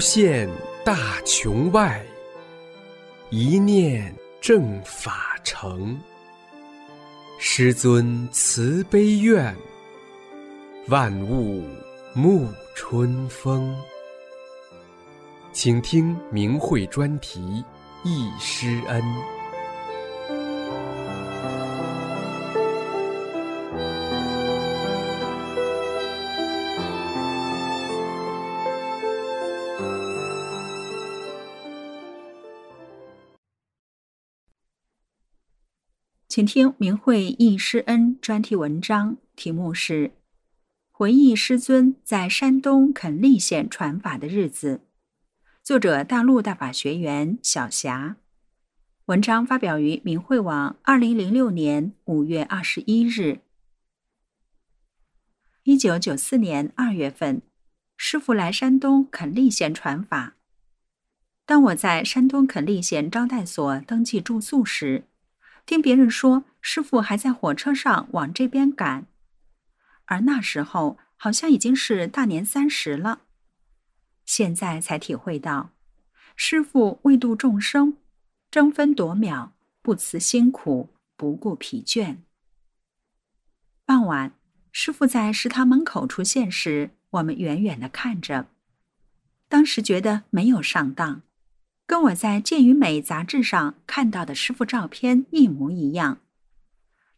[0.00, 0.48] 现
[0.84, 2.04] 大穹外，
[3.28, 5.96] 一念正法成。
[7.38, 9.54] 师尊慈悲愿，
[10.88, 11.64] 万物
[12.16, 13.76] 沐春风。
[15.52, 17.64] 请听明慧专题
[18.08, 19.02] 《一师恩》。
[36.30, 40.08] 请听明慧忆师恩专题文章，题目是
[40.92, 44.76] 《回忆师尊在山东垦利县传法的日子》，
[45.64, 48.14] 作者大陆大法学员小霞。
[49.06, 53.40] 文章发表于明慧网，二零零六年五月二十一日。
[55.64, 57.42] 一九九四年二月份，
[57.96, 60.36] 师傅来山东垦利县传法。
[61.44, 65.06] 当我在山东垦利县招待所登记住宿时，
[65.66, 69.06] 听别人说，师傅还在火车上往这边赶，
[70.06, 73.20] 而那时候好像已经是大年三十了。
[74.24, 75.70] 现在才体会到，
[76.36, 77.96] 师傅为度众生，
[78.50, 82.18] 争分夺秒，不辞辛苦，不顾疲倦。
[83.84, 84.32] 傍晚，
[84.72, 88.48] 师傅在食堂门口出现时，我们远远的看着，
[89.48, 91.22] 当时觉得没有上当。
[91.90, 96.18] 跟我在《健与美》杂志上看到的师傅照片一模一样。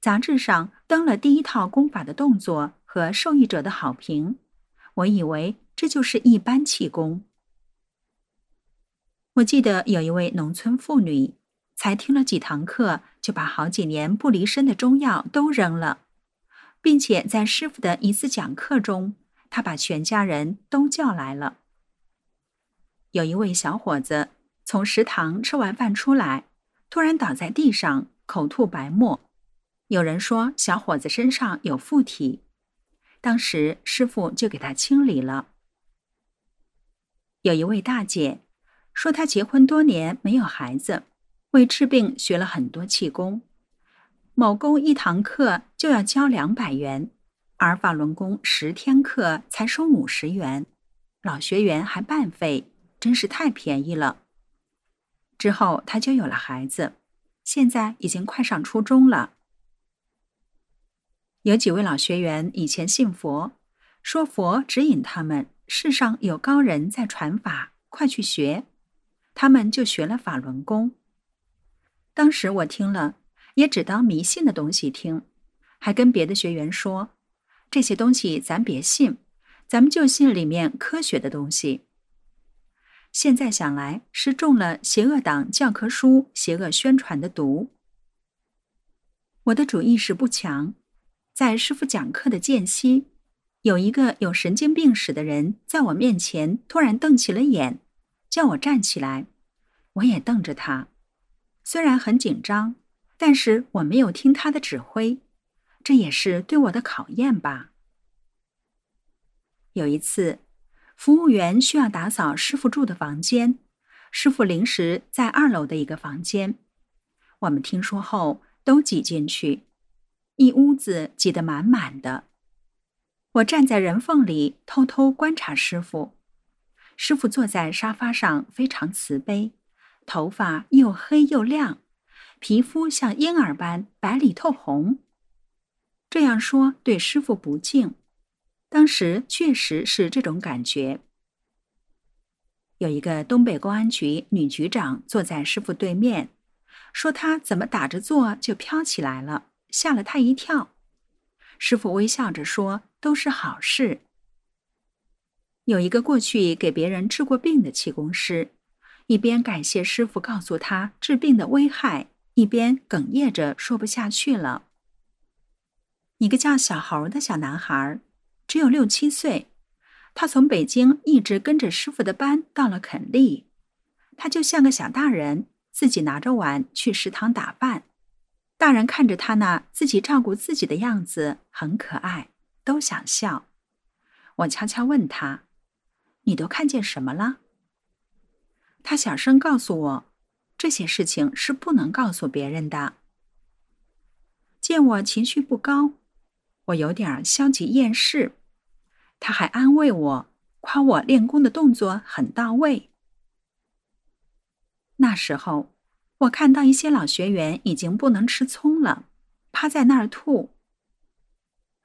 [0.00, 4.38] 杂志上登了第一套功法的动作和受益者的好评，
[4.94, 7.22] 我以为这就是一般气功。
[9.34, 11.34] 我记得有一位农村妇女，
[11.76, 15.98] 才听了几堂课，就把好几年不离身的中药都扔了，
[16.80, 19.14] 并且在师傅的一次讲课中，
[19.50, 21.58] 她把全家人都叫来了。
[23.10, 24.30] 有一位小伙子。
[24.72, 26.44] 从食堂吃完饭出来，
[26.88, 29.20] 突然倒在地上，口吐白沫。
[29.88, 32.40] 有人说小伙子身上有附体，
[33.20, 35.48] 当时师傅就给他清理了。
[37.42, 38.40] 有一位大姐
[38.94, 41.02] 说，她结婚多年没有孩子，
[41.50, 43.42] 为治病学了很多气功，
[44.32, 47.10] 某功一堂课就要交两百元，
[47.58, 50.64] 而法轮功十天课才收五十元，
[51.20, 54.21] 老学员还半费，真是太便宜了。
[55.42, 56.92] 之后，他就有了孩子，
[57.42, 59.32] 现在已经快上初中了。
[61.42, 63.50] 有几位老学员以前信佛，
[64.04, 68.62] 说佛指引他们，世上有高人在传法，快去学。
[69.34, 70.92] 他们就学了法轮功。
[72.14, 73.16] 当时我听了，
[73.56, 75.22] 也只当迷信的东西听，
[75.80, 77.10] 还跟别的学员说
[77.68, 79.16] ：“这些东西咱别信，
[79.66, 81.86] 咱们就信里面科学的东西。”
[83.12, 87.70] 现在想来，是中了邪恶党教科书邪恶宣传的毒。
[89.44, 90.72] 我的主意识不强，
[91.34, 93.04] 在师傅讲课的间隙，
[93.62, 97.80] 有一个有神经病史的人在我面前突然瞪起了眼，
[98.30, 99.26] 叫我站起来。
[99.94, 100.88] 我也瞪着他，
[101.62, 102.76] 虽然很紧张，
[103.18, 105.18] 但是我没有听他的指挥，
[105.84, 107.72] 这也是对我的考验吧。
[109.74, 110.38] 有一次。
[110.96, 113.58] 服务员需要打扫师傅住的房间，
[114.10, 116.58] 师傅临时在二楼的一个房间。
[117.40, 119.62] 我们听说后都挤进去，
[120.36, 122.24] 一屋子挤得满满的。
[123.32, 126.16] 我站在人缝里偷偷观察师傅。
[126.96, 129.52] 师傅坐在沙发上，非常慈悲，
[130.06, 131.78] 头发又黑又亮，
[132.38, 134.98] 皮肤像婴儿般白里透红。
[136.10, 137.94] 这样说对师傅不敬。
[138.72, 141.00] 当时确实是这种感觉。
[142.78, 146.30] 有一个东北公安局女局长坐在师傅对面，
[146.94, 150.70] 说她怎么打着坐就飘起来了，吓了她一跳。
[151.58, 154.00] 师傅微笑着说：“都是好事。”
[155.66, 158.52] 有一个过去给别人治过病的气功师，
[159.06, 164.64] 一边感谢师傅告诉他治病的危害，一边哽咽着说不下去了。
[166.16, 168.00] 一个叫小猴的小男孩。
[168.46, 169.48] 只有六七岁，
[170.14, 173.46] 他从北京一直跟着师傅的班到了垦利，
[174.16, 177.84] 他就像个小大人，自己拿着碗去食堂打饭。
[178.58, 182.28] 大人看着他那自己照顾自己的样子，很可爱，
[182.62, 183.46] 都想笑。
[184.36, 185.42] 我悄悄问他
[186.24, 187.38] ：“你都看见什么了？”
[188.84, 190.04] 他小声告诉我
[190.56, 192.94] ：“这些事情是不能告诉别人的。”
[194.60, 195.94] 见我情绪不高，
[196.66, 198.32] 我有点消极厌世。
[199.18, 200.26] 他还安慰我
[200.60, 202.90] ：“夸我练功的动作很到位。
[204.96, 205.72] 那时候，
[206.18, 209.06] 我看到一些老学员已经不能吃葱了，
[209.50, 210.50] 趴在那儿吐。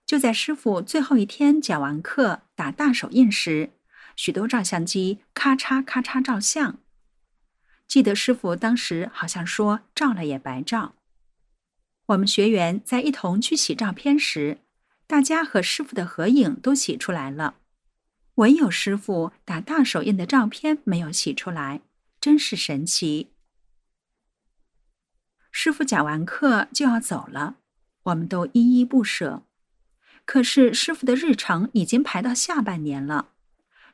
[0.06, 3.72] 就在师傅最后一天讲完课打大手印时，
[4.16, 6.80] 许多照相机咔嚓咔嚓照相。
[7.88, 10.96] 记得师傅当时好像说：“照了也白照。”
[12.08, 14.60] 我们学员在一同去洗照片时，
[15.08, 17.56] 大家和师傅的合影都洗出来了，
[18.36, 21.82] 唯有师傅打大手印的照片没有洗出来，
[22.20, 23.32] 真是神奇。
[25.50, 27.56] 师傅讲完课就要走了，
[28.04, 29.44] 我们都依依不舍。
[30.26, 33.30] 可是师傅的日程已经排到下半年了，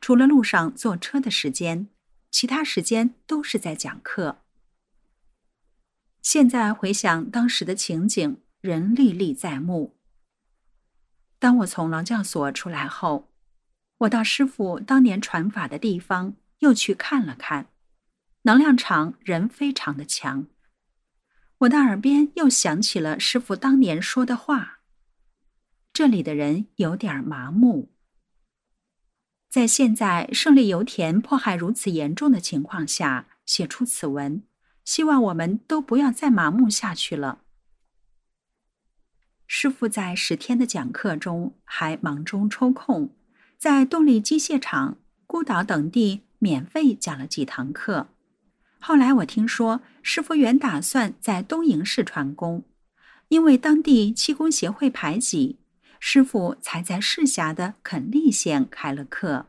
[0.00, 1.86] 除了路上坐车的时间，
[2.32, 4.42] 其他时间都是在讲课。
[6.20, 9.96] 现在回想当时的情景，仍历历在目。
[11.44, 13.28] 当我从劳教所出来后，
[13.98, 17.66] 我到师傅当年传法的地方又去看了看，
[18.44, 20.46] 能量场人非常的强。
[21.58, 24.78] 我的耳边又响起了师傅当年说的话
[25.92, 27.92] ：“这里的人有点麻木。”
[29.52, 34.42] 在现在胜利油田迫害如此严重的情况下，写出此文。
[34.86, 37.43] 希望我们都不要再麻木下去了。
[39.46, 43.10] 师傅在十天的讲课中，还忙中抽空，
[43.58, 48.08] 在动力机械厂、孤岛等地免费讲了几堂课。
[48.80, 52.64] 后来我听说，师傅原打算在东营市传功，
[53.28, 55.58] 因为当地气功协会排挤，
[55.98, 59.46] 师傅才在市辖的垦利县开了课。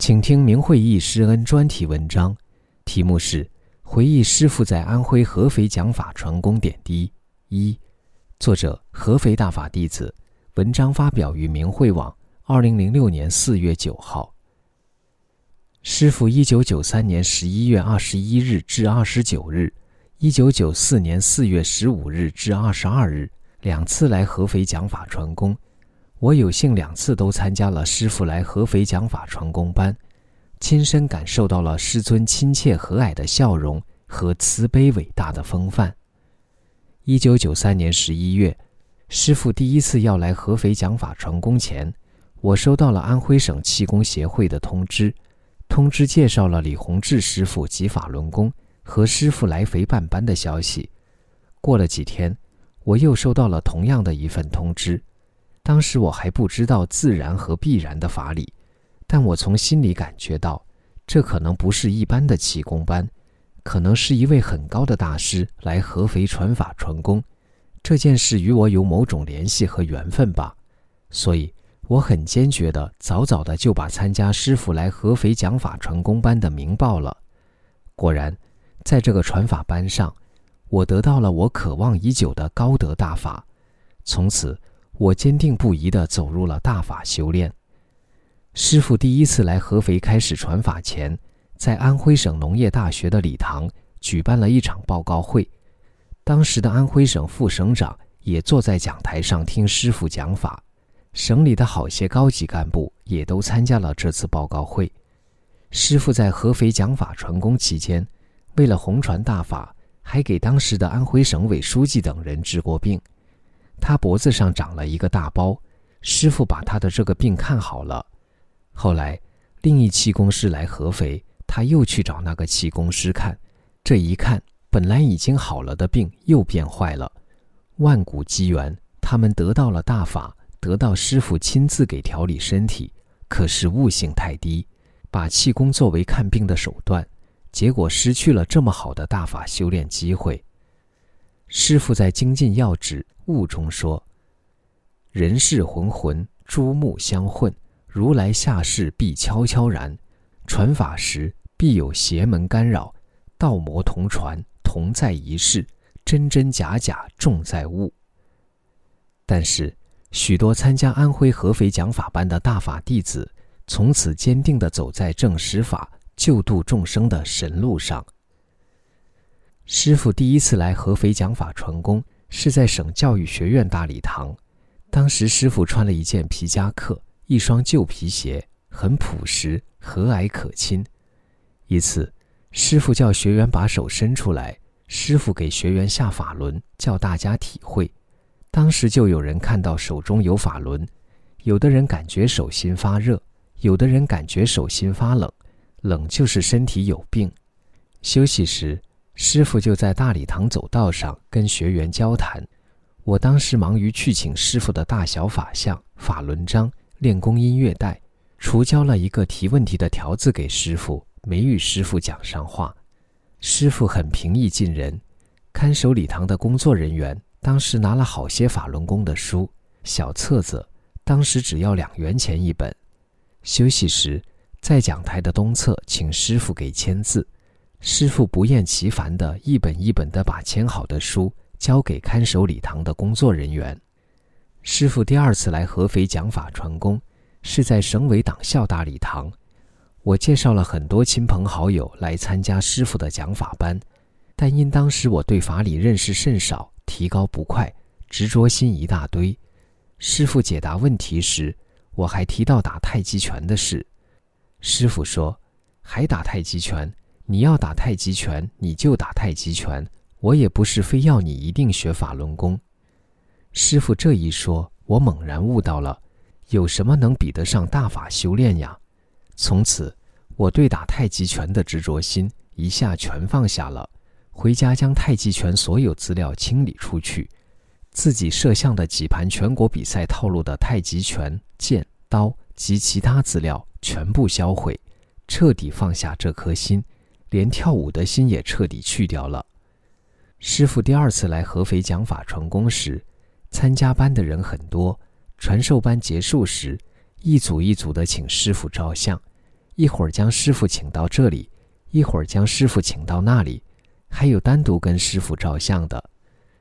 [0.00, 2.34] 请听明慧义师恩专题文章，
[2.86, 3.44] 题目是
[3.82, 7.06] 《回忆师傅在安徽合肥讲法传功点滴》
[7.48, 7.78] 一，
[8.38, 10.12] 作者合肥大法弟子，
[10.54, 14.34] 文章发表于明慧网，二零零六年四月九号。
[15.82, 19.70] 师傅一九九三年十一月二十一日至二十九日，
[20.16, 23.30] 一九九四年四月十五日至二十二日
[23.60, 25.54] 两次来合肥讲法传功。
[26.20, 29.96] 我有幸两次都参加了师傅来合肥讲法传功班，
[30.60, 35.94] 亲身感受到了师尊亲切和蔼的笑容和慈悲伟大的风范。
[37.04, 38.54] 一九九三年十一月，
[39.08, 41.90] 师傅第一次要来合肥讲法传功前，
[42.42, 45.14] 我收到了安徽省气功协会的通知，
[45.70, 48.52] 通知介绍了李洪志师傅及法轮功
[48.82, 50.90] 和师傅来肥办班的消息。
[51.62, 52.36] 过了几天，
[52.84, 55.02] 我又收到了同样的一份通知。
[55.70, 58.52] 当时我还不知道自然和必然的法理，
[59.06, 60.60] 但我从心里感觉到，
[61.06, 63.08] 这可能不是一般的气功班，
[63.62, 67.22] 可能是一位很高的大师来合肥传法传功。
[67.84, 70.52] 这件事与我有某种联系和缘分吧，
[71.08, 71.54] 所以
[71.86, 77.16] 我很坚决的，早早的就把参加师傅来合肥讲法传功班的名报了。
[77.94, 78.36] 果然，
[78.84, 80.12] 在这个传法班上，
[80.68, 83.46] 我得到了我渴望已久的高德大法，
[84.02, 84.58] 从此。
[85.00, 87.50] 我坚定不移地走入了大法修炼。
[88.52, 91.18] 师傅第一次来合肥开始传法前，
[91.56, 93.66] 在安徽省农业大学的礼堂
[94.02, 95.50] 举办了一场报告会。
[96.22, 100.62] 当时的安徽省副省长也坐在讲台上听师傅讲法，
[101.14, 104.92] 省里的好些高级干部也都参加了这次报告会。
[105.70, 108.06] 师傅在合肥讲法传功期间，
[108.56, 113.00] 为了弘传大法，还给当时的安徽省委书记等人治过病。
[113.80, 115.60] 他脖子上长了一个大包，
[116.02, 118.04] 师傅把他的这个病看好了。
[118.72, 119.18] 后来，
[119.62, 123.36] 另一气功师来合肥，他又去找那个气功师看，
[123.82, 127.10] 这一看，本来已经好了的病又变坏了。
[127.78, 132.92] 万古机缘，他们得到了大法，得到师傅亲自给调理身体，
[133.28, 134.66] 可是悟性太低，
[135.10, 137.06] 把气功作为看病的手段，
[137.52, 140.42] 结果失去了这么好的大法修炼机会。
[141.50, 143.04] 师傅在精进要旨。
[143.26, 144.02] 悟中说
[145.12, 147.54] ：“人世浑浑，诸目相混，
[147.86, 149.96] 如来下世必悄悄然。
[150.46, 152.92] 传法时必有邪门干扰，
[153.38, 155.64] 道魔同传，同在一世，
[156.04, 157.92] 真真假假，重在物。
[159.26, 159.76] 但是，
[160.10, 163.30] 许多参加安徽合肥讲法班的大法弟子，
[163.68, 168.04] 从此坚定地走在正实法、救度众生的神路上。
[169.72, 174.36] 师傅第一次来合肥讲法传功，是在省教育学院大礼堂。
[174.90, 180.84] 当时师傅穿了一件皮夹克，一双旧皮鞋，很朴实，和蔼可亲。
[181.68, 182.12] 一次，
[182.50, 184.58] 师傅叫学员把手伸出来，
[184.88, 187.88] 师傅给学员下法轮，叫大家体会。
[188.50, 190.84] 当时就有人看到手中有法轮，
[191.44, 193.22] 有的人感觉手心发热，
[193.60, 195.32] 有的人感觉手心发冷，
[195.82, 197.30] 冷就是身体有病。
[198.02, 198.82] 休息时，
[199.14, 202.42] 师傅就在大礼堂走道上跟学员交谈。
[203.04, 208.00] 我当时忙于去请师傅的大小法相、法轮章、练功音乐带，
[208.38, 212.74] 除交了一个提问题的条子给师傅，没与师傅讲上话。
[213.40, 215.00] 师傅很平易近人，
[215.52, 217.20] 看守礼堂的工作人员。
[217.42, 219.50] 当时拿了好些法轮功的书、
[219.82, 220.66] 小册子，
[221.04, 222.70] 当时只要两元钱一本。
[223.42, 224.22] 休息时，
[224.60, 227.26] 在讲台的东侧请师傅给签字，
[227.80, 233.78] 师傅不厌其烦地一本一本地把签好的书交给看守礼堂的工作人员。
[234.62, 237.00] 师傅第二次来合肥讲法传功，
[237.42, 239.32] 是在省委党校大礼堂，
[240.02, 243.80] 我介绍了很多亲朋好友来参加师傅的讲法班，
[244.36, 246.70] 但因当时我对法理认识甚少。
[246.86, 247.72] 提高不快，
[248.08, 249.38] 执着心一大堆。
[249.98, 251.56] 师傅解答问题时，
[251.92, 253.86] 我还提到打太极拳的事。
[254.60, 255.40] 师傅说
[255.80, 256.92] ：“还打太极拳？
[257.30, 259.86] 你要打太极拳，你就打太极拳。
[260.18, 262.58] 我也不是非要你一定学法轮功。”
[263.54, 265.96] 师傅这一说，我猛然悟到了，
[266.48, 268.76] 有什么能比得上大法修炼呀？
[269.36, 269.96] 从此，
[270.34, 273.88] 我对打太极拳的执着心一下全放下了。
[274.32, 277.30] 回家将太极拳所有资料清理出去，
[277.92, 284.78] 自己摄像的几盘全国比赛套路的太极拳、剑、刀及其他资料全部销毁，
[285.28, 286.82] 彻底放下这颗心，
[287.30, 289.44] 连跳舞的心也彻底去掉了。
[290.38, 293.04] 师傅第二次来合肥讲法传功时，
[293.50, 294.98] 参加班的人很多。
[295.38, 296.78] 传授班结束时，
[297.22, 299.20] 一组一组的请师傅照相，
[299.74, 301.48] 一会儿将师傅请到这里，
[301.90, 303.62] 一会儿将师傅请到那里。
[304.08, 306.10] 还有单独跟师傅照相的，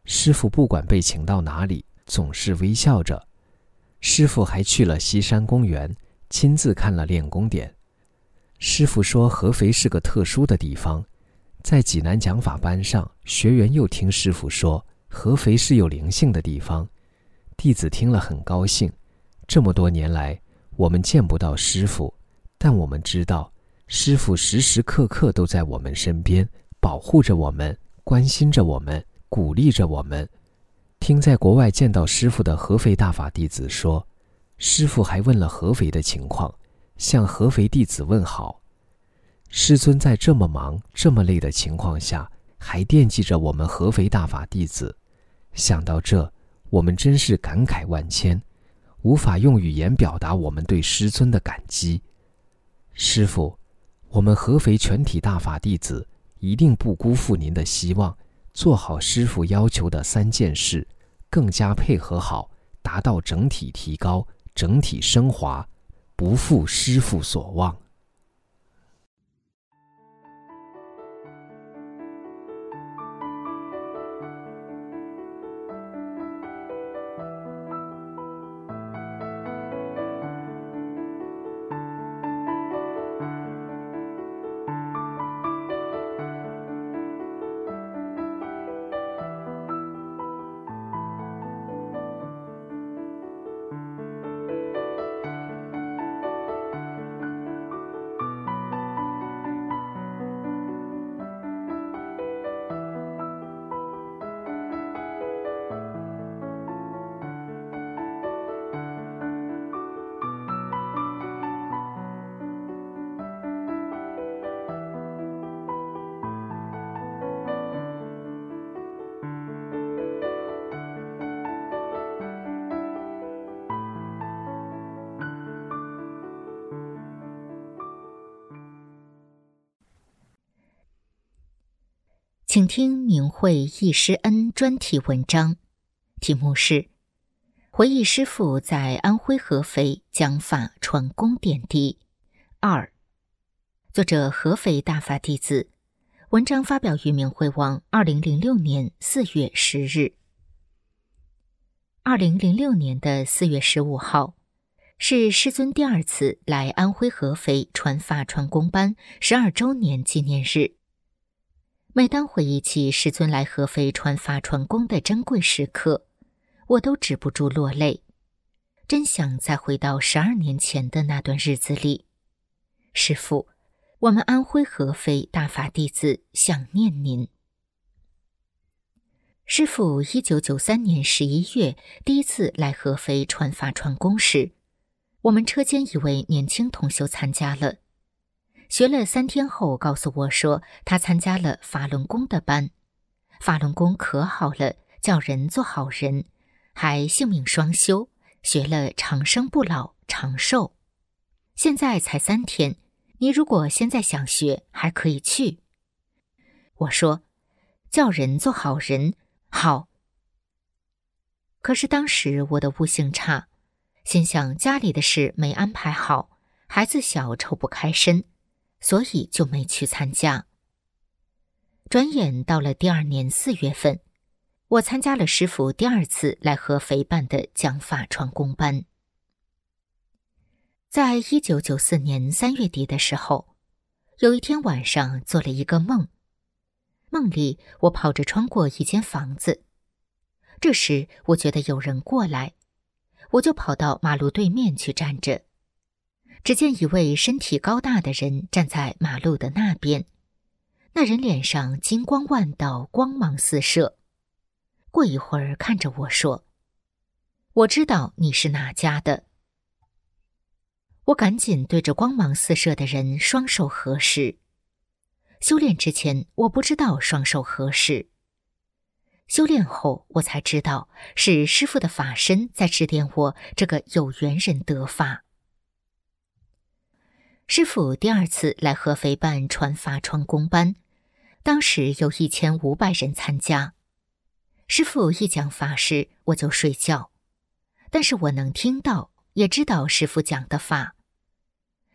[0.06, 3.22] 师傅不管被请到哪里，总是微笑着。
[4.02, 5.94] 师傅还去了西山公园，
[6.30, 7.74] 亲自看了练功点。
[8.60, 11.02] 师傅说，合肥是个特殊的地方，
[11.64, 16.88] 在济南讲法班上，学员又听师傅说，合肥是有灵性的地方。
[17.56, 18.92] 弟子听了很高兴。
[19.48, 20.40] 这么多年来，
[20.76, 22.14] 我们见不到师傅，
[22.58, 23.50] 但我们知道，
[23.88, 26.48] 师傅时时刻刻都在我们身边。
[26.82, 30.28] 保护着我们，关心着我们，鼓励着我们。
[31.00, 34.06] 听在国外见到师傅的合肥大法弟子说，
[34.58, 36.54] 师傅还问了合肥的情况，
[37.00, 38.62] 向合肥弟子问好。
[39.50, 44.96] 师尊在这么忙、这么累的情况下，还惦记着我们合肥大法弟子。
[45.54, 46.32] 想到这，
[46.70, 48.40] 我们真是感慨万千，
[49.02, 52.00] 无法用语言表达我们对师尊的感激。
[52.94, 53.58] 师傅，
[54.10, 56.08] 我们合肥全体大法弟子。
[56.42, 58.18] 一定不辜负您的希望，
[58.54, 60.88] 做好师傅要求的三件事，
[61.30, 62.50] 更加配合好，
[62.82, 64.26] 达到整体提高、
[64.56, 65.68] 整体升华，
[66.20, 67.74] 不负师傅所望。
[132.50, 135.58] 请听明慧易师恩专题文章，
[136.20, 136.74] 题目是
[137.70, 142.00] 《回忆师傅在安徽合肥讲法传功点滴。
[142.60, 142.92] 二，
[143.94, 145.70] 作者合肥大法弟子，
[146.30, 150.16] 文章发表于明慧网，二零零六年四月十日。
[152.02, 154.34] 二零零六年的四月十五号，
[154.98, 160.79] 是师尊第二次来安徽合肥传法传功班十二周年纪念日。
[162.00, 166.08] 每当回忆起师尊来合肥传法传功的珍贵时刻，
[166.68, 168.04] 我都止不住落泪，
[168.88, 172.06] 真想再回到十二年前的那段日子里。
[172.94, 173.50] 师父，
[174.00, 177.28] 我们安徽合肥大法弟子想念您。
[179.44, 181.76] 师父一九九三年十一月
[182.06, 184.52] 第一次来合肥传法传功时，
[185.24, 187.80] 我们车间一位年轻同修参加了，
[188.70, 192.70] 学了三天后告诉我说，他参加了法轮功的班，
[193.42, 196.26] 法轮功可好了，叫人做好人。
[196.74, 198.10] 还性命双修，
[198.42, 200.78] 学了长生不老、长寿。
[201.56, 202.78] 现在才三天，
[203.18, 205.60] 你如果现在想学，还可以去。
[206.78, 207.24] 我说，
[207.92, 209.16] 叫人做好人，
[209.50, 209.90] 好。
[211.62, 213.50] 可是当时我的悟性差，
[214.06, 216.30] 心想家里的事没安排好，
[216.68, 218.24] 孩子小抽不开身，
[218.82, 220.46] 所以就没去参加。
[221.90, 224.00] 转眼到了第二年四月份。
[224.70, 228.86] 我参加了师傅第二次来合肥办的讲法传功班。
[230.90, 233.56] 在一九九四年三月底的时候，
[234.20, 236.08] 有一天晚上做了一个梦，
[237.10, 239.64] 梦里我跑着穿过一间房子，
[240.62, 242.54] 这时我觉得有人过来，
[243.32, 245.46] 我就跑到马路对面去站着，
[246.44, 250.06] 只见一位身体高大的人站在马路的那边，
[250.94, 253.98] 那人脸上金光万道，光芒四射。
[254.92, 256.46] 过一会儿，看着我说
[257.54, 259.26] ：“我知道你是哪家的。”
[261.06, 264.38] 我赶紧对着光芒四射的人双手合十。
[265.42, 268.10] 修炼之前，我不知道双手合十。
[269.28, 275.24] 修炼后，我才知道是师傅的法身在指点我这个有缘人得法。
[277.52, 280.76] 师傅第二次来合肥办传法传功班，
[281.42, 283.74] 当时有一千五百人参加。
[284.68, 287.10] 师傅一讲法时，我就睡觉，
[287.90, 290.96] 但是我能听到，也知道师傅讲的法，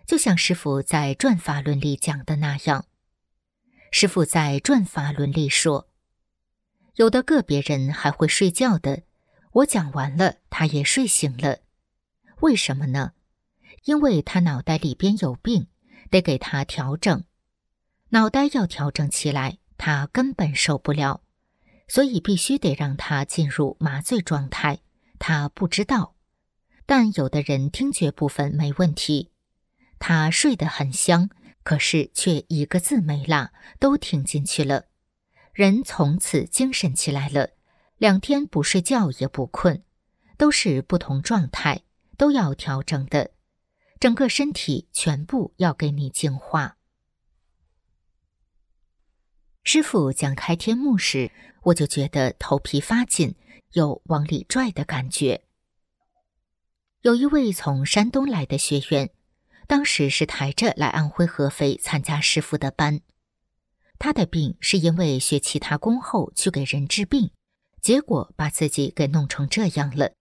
[0.05, 2.87] 就像师傅在《转法论》里讲的那样。
[3.93, 5.89] 师傅在《转法论》里说，
[6.97, 9.05] 有的个别人还会睡觉的，
[9.53, 11.61] 我讲完了，他也睡醒了，
[12.41, 13.13] 为什么呢？
[13.85, 15.67] 因为他脑袋里边有病，
[16.11, 17.25] 得给他调整，
[18.11, 21.23] 脑袋要调整起来，他根本受不了。
[21.87, 24.81] 所以必须得让他进入麻醉状态，
[25.19, 26.15] 他不知道。
[26.87, 29.31] 但有的人听觉部分没问题，
[29.99, 31.29] 他睡得很香，
[31.63, 34.87] 可是却一个字没落，都听进去了。
[35.53, 37.51] 人从此精神起来了，
[37.99, 39.83] 两天不睡觉也不困，
[40.39, 41.83] 都是不同状态，
[42.17, 43.31] 都要调整的，
[43.99, 46.77] 整个身体全部要给你净化。
[49.63, 51.31] 师傅讲开天目时。
[51.65, 53.37] 我就觉得头皮发紧，
[53.73, 55.47] 有往里拽的感觉。
[57.01, 59.09] 有一位从山东来的学员，
[59.67, 63.01] 当时是抬着来安徽合肥参加师傅的班。
[63.99, 67.31] 他的病是因为学其他功后去给人治病，
[67.81, 70.13] 结果把自己给弄成这样了。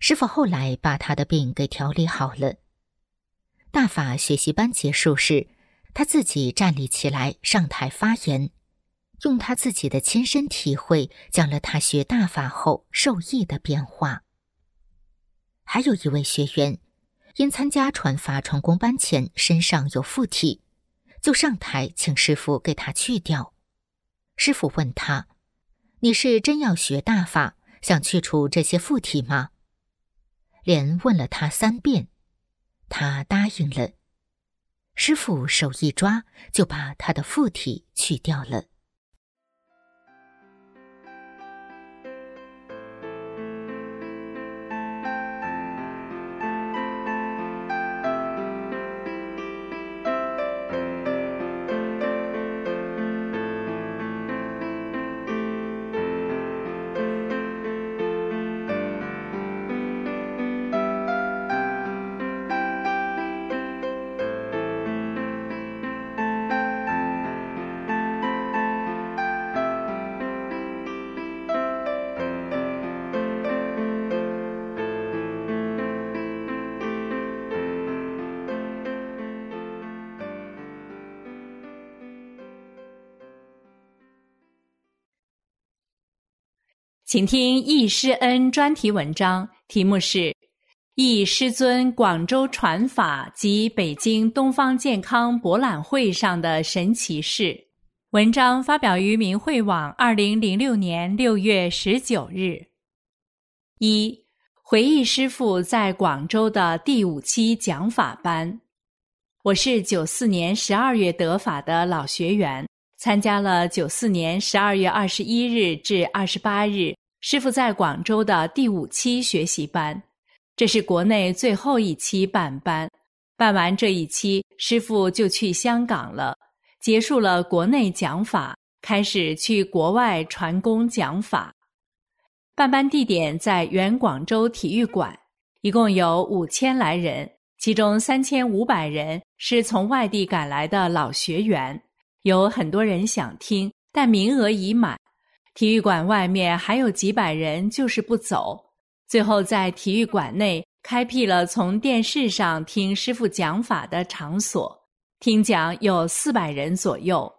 [0.00, 2.56] 师傅后来把他的病给调理好了。
[3.72, 5.48] 大法学习班结束时，
[5.94, 8.50] 他自己站立起来上台发言。
[9.22, 14.24] 用他自己的亲身体会讲了他学大法后受益的变化。
[15.64, 16.80] 还有一位学员，
[17.36, 20.60] 因参加传法传功班前身上有附体，
[21.22, 23.54] 就上台请师傅给他去掉。
[24.36, 25.28] 师傅问他
[26.00, 29.48] ：“你是真要学大法，想去除这些附体吗？”
[30.62, 32.08] 连问了他三遍，
[32.94, 33.92] 他答应了。
[34.94, 38.66] 师傅手一抓，就把他的附体去掉了。
[87.12, 90.18] 请听易师恩专题文章，题目是
[90.94, 97.52] 《易师尊广州传法及北京东方健康博览会上的神奇事》。
[98.12, 102.58] 文章发表于明慧网，二零零六年六月十九日。
[103.78, 104.18] 一
[104.62, 108.58] 回忆师傅在广州的第五期讲法班。
[109.42, 116.94] 我是九四年十二月得法的老学员，参加了九四年十二月二十一日至二十八日。
[117.22, 120.02] 师傅在广州的第五期学习班，
[120.56, 122.90] 这是国内最后一期办班。
[123.36, 126.36] 办完这一期，师傅就去香港了，
[126.80, 131.54] 结束了国内讲法，开始去国外传功讲法。
[132.56, 135.16] 办班地点在原广州体育馆，
[135.60, 141.80] 一共有五千来人，其中三千五百人是从外地赶来的老学员，
[142.22, 144.98] 有很多人想听，但名额已满。
[145.54, 148.58] 体育馆外面还有几百人，就是不走。
[149.06, 154.74] 最后在体育馆内开辟了从电视上听师傅讲法的场所，
[155.20, 157.30] 听讲有四百人左右。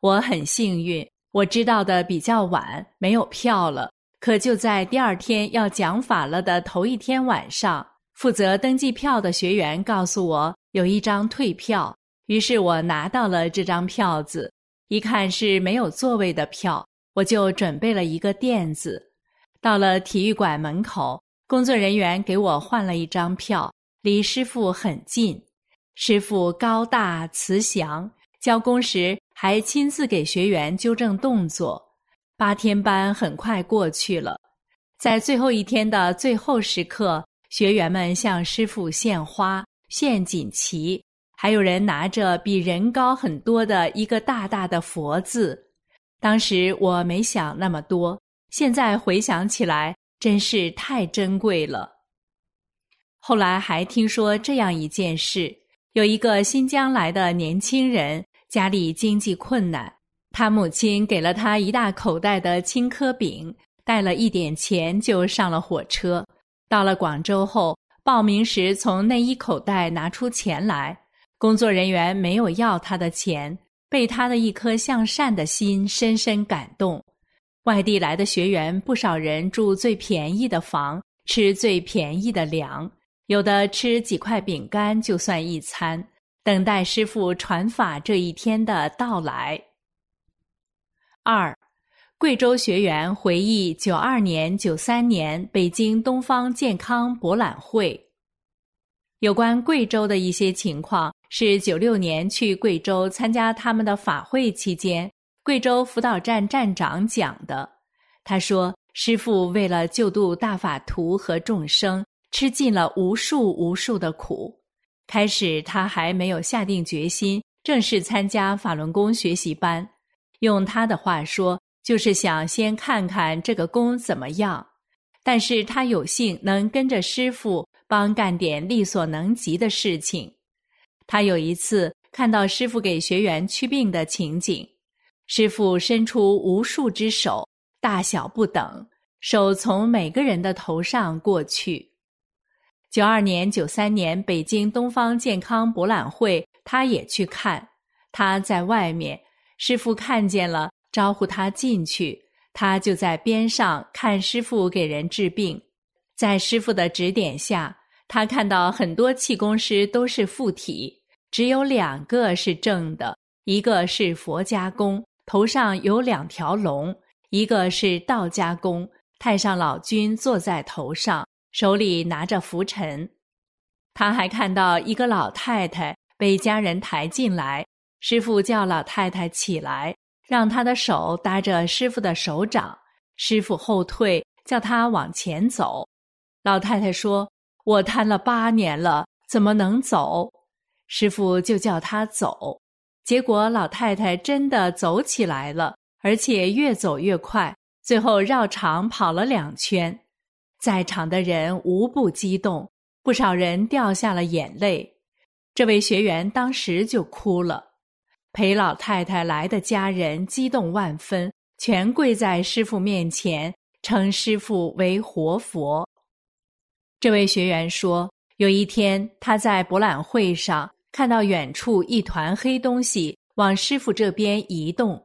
[0.00, 3.90] 我很幸运，我知道的比较晚，没有票了。
[4.20, 7.84] 可就在第二天要讲法了的头一天晚上，
[8.14, 11.92] 负责登记票的学员告诉我有一张退票，
[12.26, 14.52] 于是我拿到了这张票子，
[14.88, 16.86] 一看是没有座位的票。
[17.14, 19.12] 我就准备了一个垫子，
[19.60, 25.42] 到了体育馆门口，工作人员给我换了一张票，离师傅很近。
[25.96, 31.82] 师傅高大慈祥，教工时还亲自给学员纠正动作。
[32.36, 34.38] 八天班很快过去了，
[34.98, 41.04] 在最后一天的最后时刻，学员们向师傅献花、献锦旗，
[41.36, 45.69] 还有人拿着比人高很多的一个大大的佛字。
[46.20, 51.90] 当时我没想那么多，现在回想起来，真是太珍贵了。
[53.18, 55.54] 后来还听说这样一件事：
[55.94, 59.90] 有一个新疆来的年轻人，家里经济困难，
[60.30, 63.54] 他母亲给了他一大口袋的青稞饼，
[63.84, 66.24] 带了一点钱就上了火车。
[66.68, 70.98] 到了广州后，报名时从内衣口袋拿出钱来，
[71.38, 73.56] 工作人员没有要他的钱。
[73.90, 77.04] 被他的一颗向善的心深深感动。
[77.64, 82.90] 外地来的学员不少人住最便宜的房，吃最便宜的粮，
[83.26, 86.02] 有的吃几块饼干就算一餐，
[86.42, 89.60] 等待师傅传法这一天的到来。
[91.22, 91.54] 二，
[92.16, 98.08] 贵州学员回忆九二年、九三年北京东方健康博览会，
[99.18, 101.14] 有关贵州的一些情况。
[101.32, 105.08] 是九六年去贵州参加他们的法会期间，
[105.44, 107.68] 贵州辅导站站长讲的。
[108.24, 114.60] 他说：“师傅为了救度大法徒和众生，吃尽了无数无数的苦。
[115.06, 119.88] 开始他还没有下定决心正式参加法轮功学习班，
[120.40, 124.66] 用他的话说，就是想先看看这个功怎么样。
[125.22, 130.34] 但是他有幸能跟着师傅帮干点力所能及的事情。”
[131.10, 134.64] 他有一次看到师傅给学员祛病的情景，
[135.26, 137.44] 师傅伸出无数只手，
[137.80, 138.86] 大小不等，
[139.18, 141.90] 手从每个人的头上过去。
[142.92, 147.68] 九二年、九三年北京东方健康博览会，他也去看。
[148.12, 149.20] 他在外面，
[149.58, 155.60] 师傅看见了，招呼他进去，他就在边上看师傅给人治病。
[156.14, 160.99] 在师傅的指点下，他看到很多气功师都是附体。
[161.30, 166.92] 只有两个是正的，一个是佛家功，头上有两条龙；
[167.30, 168.88] 一个是道家功，
[169.18, 173.08] 太上老君坐在头上，手里拿着拂尘。
[173.94, 177.64] 他还看到一个老太太被家人抬进来，
[178.00, 179.94] 师傅叫老太太起来，
[180.26, 182.76] 让她的手搭着师傅的手掌，
[183.16, 185.86] 师傅后退，叫她往前走。
[186.42, 187.30] 老太太说
[187.64, 190.28] ：“我瘫了八年了，怎么能走？”
[190.92, 192.60] 师傅就叫他走，
[193.04, 199.96] 结果老太太真的走起来了，而且越走越快，最后绕场跑了两圈。
[200.60, 202.68] 在场的人无不激动，
[203.04, 204.92] 不少人掉下了眼泪。
[205.54, 207.64] 这位学员当时就哭了，
[208.32, 215.88] 陪老太太来的家人激动万分，全跪在师傅面前，称师傅为活佛。
[216.98, 220.68] 这位学员说，有一天他在博览会上。
[220.92, 225.00] 看到远处一团黑东西往师傅这边移动，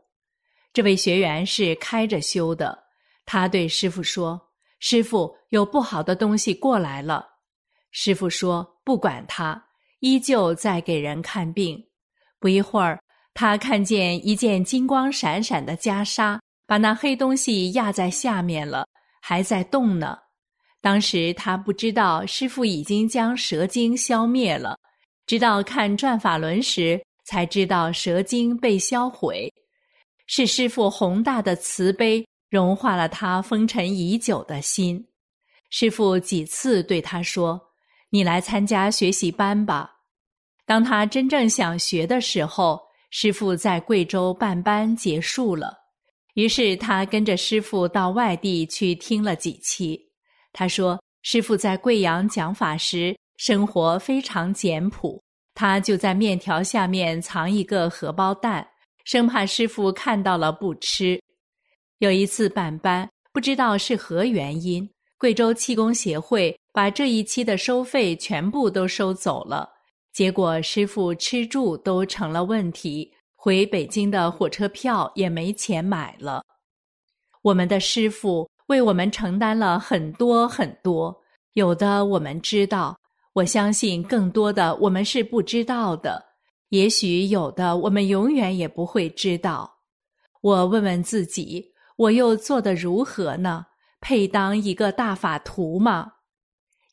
[0.74, 2.78] 这位学员是开着修的，
[3.26, 7.26] 他对师傅说：“师傅，有不好的东西过来了。”
[7.92, 9.64] 师傅说：“不管他，
[10.00, 11.82] 依旧在给人看病。”
[12.40, 13.00] 不一会儿，
[13.34, 18.86] 他看见一件金光闪闪的袈裟，把那黑东西压在下面了，
[19.22, 20.18] 还在动呢。
[20.82, 24.78] 当时他不知道师傅已经将蛇精消灭了，
[25.26, 29.52] 直到看转法轮时才知道蛇精被销毁。
[30.28, 35.08] 是师傅宏大的慈悲融化了他封尘已久的心。
[35.70, 37.62] 师傅几次对他说
[38.10, 39.92] ：“你来参加学习班吧。”
[40.66, 45.78] 当他真正想学的时候，师傅在贵州办班结束了，
[46.34, 50.12] 于是他跟着师傅到外地去听了几期。
[50.52, 55.22] 他说：“师傅在贵阳讲法时，生活非常简朴。
[55.54, 58.68] 他就在面条下面藏一个荷包蛋，
[59.04, 61.22] 生怕师傅看到了不吃。
[62.00, 69.70] 有一次办班，不知道是何原因，贵州气功协会把这一期的收费全部都收走了。
[70.12, 76.44] 结果师傅吃住都成了问题，回北京的火车票也没钱买了。
[77.42, 81.16] 我们的师傅。”为我们承担了很多很多，
[81.54, 82.98] 有的我们知道，
[83.36, 86.24] 我相信更多的我们是不知道的。
[86.70, 89.80] 也许有的我们永远也不会知道。
[90.42, 93.66] 我问问自己，我又做得如何呢？
[94.00, 96.14] 配当一个大法徒吗？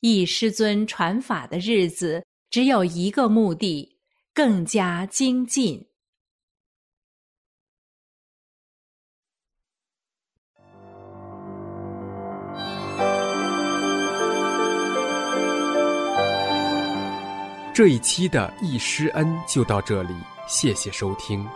[0.00, 3.98] 一师尊传法的日子，只有一个目的：
[4.34, 5.86] 更加精进。
[17.74, 20.14] 这一期的易师恩就到这里，
[20.46, 21.48] 谢谢收听。